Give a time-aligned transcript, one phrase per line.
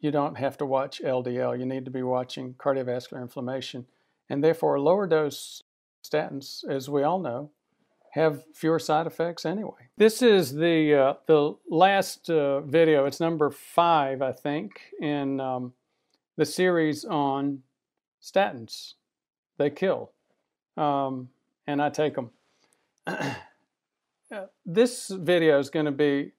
[0.00, 1.58] you don't have to watch LDL.
[1.58, 3.86] You need to be watching cardiovascular inflammation.
[4.30, 5.62] And therefore, lower dose
[6.04, 7.50] statins, as we all know,
[8.12, 9.88] have fewer side effects anyway.
[9.96, 13.04] This is the uh, the last uh, video.
[13.06, 15.72] It's number five, I think, in um,
[16.36, 17.62] the series on
[18.22, 18.94] statins.
[19.58, 20.12] They kill,
[20.76, 21.28] um,
[21.66, 22.30] and I take them.
[24.66, 26.32] this video is going to be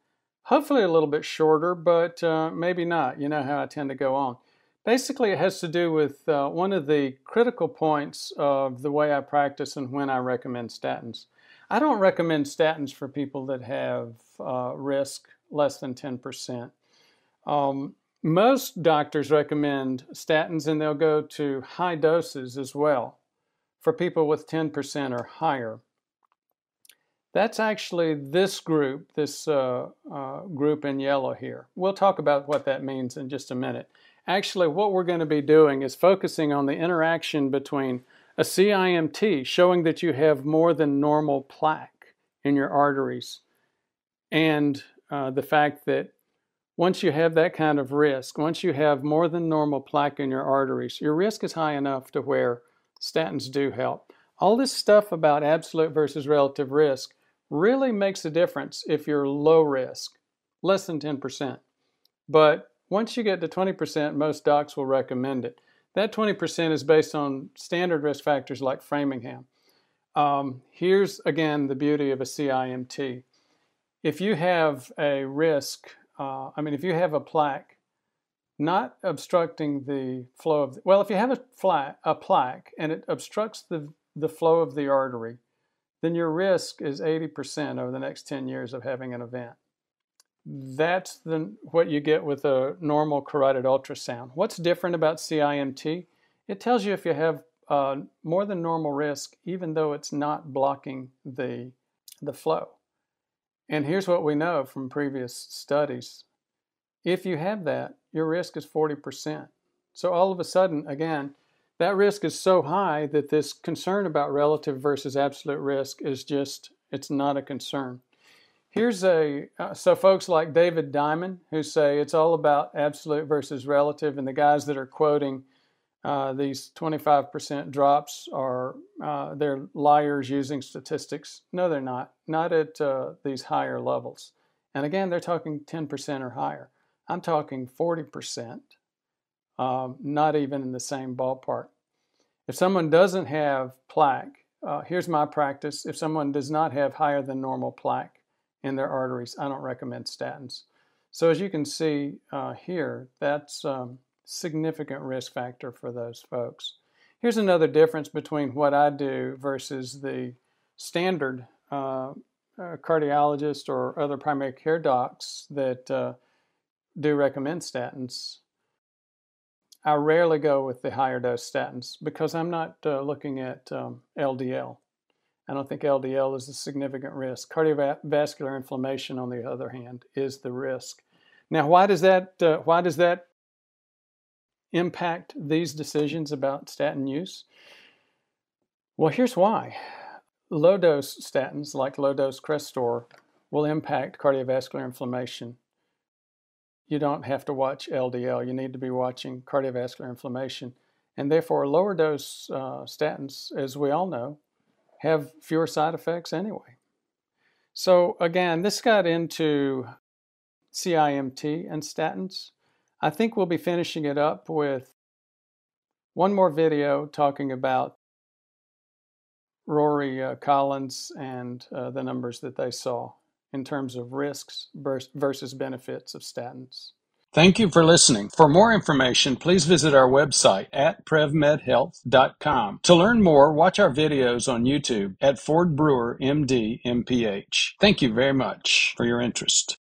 [0.50, 3.22] hopefully a little bit shorter, but uh, maybe not.
[3.22, 4.38] You know how I tend to go on.
[4.84, 9.14] Basically, it has to do with uh, one of the critical points of the way
[9.14, 11.26] I practice and when I recommend statins.
[11.70, 16.72] I don't recommend statins for people that have uh, risk less than 10%.
[17.46, 17.94] Um,
[18.24, 23.20] most doctors recommend statins and they'll go to high doses as well
[23.80, 25.80] for people with 10% or higher.
[27.34, 31.68] That's actually this group, this uh, uh, group in yellow here.
[31.76, 33.90] We'll talk about what that means in just a minute.
[34.28, 38.04] Actually, what we're going to be doing is focusing on the interaction between
[38.38, 43.42] a CIMT, showing that you have more than normal plaque in your arteries,
[44.32, 46.14] and uh, the fact that
[46.78, 50.32] once you have that kind of risk, once you have more than normal plaque in
[50.32, 52.62] your arteries, your risk is high enough to where
[53.02, 54.14] statins do help.
[54.40, 57.14] All this stuff about absolute versus relative risk
[57.50, 60.18] really makes a difference if you're low risk,
[60.62, 61.60] less than 10%.
[62.28, 65.60] But once you get to 20%, most docs will recommend it.
[65.96, 69.46] That 20% is based on standard risk factors like Framingham.
[70.16, 73.24] Um, here's again the beauty of a CIMT.
[74.04, 75.88] If you have a risk,
[76.20, 77.78] uh, I mean, if you have a plaque
[78.58, 83.06] not obstructing the flow of, the, well, if you have a, a plaque and it
[83.08, 85.38] obstructs the, the flow of the artery,
[86.02, 89.54] then your risk is 80% over the next 10 years of having an event.
[90.46, 94.32] That's the, what you get with a normal carotid ultrasound.
[94.34, 96.06] What's different about CIMT?
[96.48, 100.54] It tells you if you have uh, more than normal risk, even though it's not
[100.54, 101.72] blocking the,
[102.22, 102.70] the flow.
[103.68, 106.24] And here's what we know from previous studies.
[107.04, 109.48] If you have that, your risk is 40%.
[109.94, 111.36] So all of a sudden, again,
[111.80, 116.72] that risk is so high that this concern about relative versus absolute risk is just,
[116.92, 118.02] it's not a concern.
[118.70, 123.66] Here's a, uh, so folks like David Diamond who say it's all about absolute versus
[123.66, 125.44] relative, and the guys that are quoting
[126.04, 131.42] uh, these 25% drops are, uh, they're liars using statistics.
[131.52, 134.32] No, they're not, not at uh, these higher levels.
[134.76, 136.70] And again, they're talking 10% or higher.
[137.08, 138.60] I'm talking 40%
[139.60, 141.68] um, not even in the same ballpark.
[142.48, 145.86] If someone doesn't have plaque, uh, here's my practice.
[145.86, 148.22] If someone does not have higher than normal plaque
[148.64, 150.64] in their arteries, I don't recommend statins.
[151.12, 156.24] So as you can see uh, here, that's a um, significant risk factor for those
[156.30, 156.76] folks.
[157.22, 160.34] Here's another difference between what I do versus the
[160.78, 162.14] standard uh,
[162.58, 166.14] uh cardiologist or other primary care docs that uh,
[166.98, 168.38] do recommend statins.
[169.84, 174.02] I rarely go with the higher dose statins because I'm not uh, looking at um,
[174.18, 174.78] LDL.
[175.48, 177.52] I don't think LDL is a significant risk.
[177.52, 181.02] Cardiovascular inflammation, on the other hand, is the risk.
[181.50, 183.28] Now, why does that uh, why does that
[184.74, 187.46] impact these decisions about statin use?
[188.98, 189.78] Well, here's why.
[190.52, 193.06] Low dose statins, like low dose Crestor,
[193.50, 195.58] will impact cardiovascular inflammation
[196.90, 198.46] you don't have to watch LDL.
[198.46, 200.74] You need to be watching cardiovascular inflammation.
[201.16, 204.40] And therefore, lower dose uh, statins, as we all know,
[205.00, 206.78] have fewer side effects anyway.
[207.74, 209.88] So, again, this got into
[210.74, 212.52] CIMT and statins.
[213.02, 214.94] I think we'll be finishing it up with
[216.16, 217.98] one more video talking about
[219.68, 223.14] Rory uh, Collins and uh, the numbers that they saw
[223.54, 226.92] in terms of risks versus benefits of statins.
[227.32, 228.30] Thank you for listening.
[228.30, 232.80] For more information, please visit our website at prevmedhealth.com.
[232.84, 237.74] To learn more, watch our videos on YouTube at Ford Brewer MD MPH.
[237.80, 239.80] Thank you very much for your interest.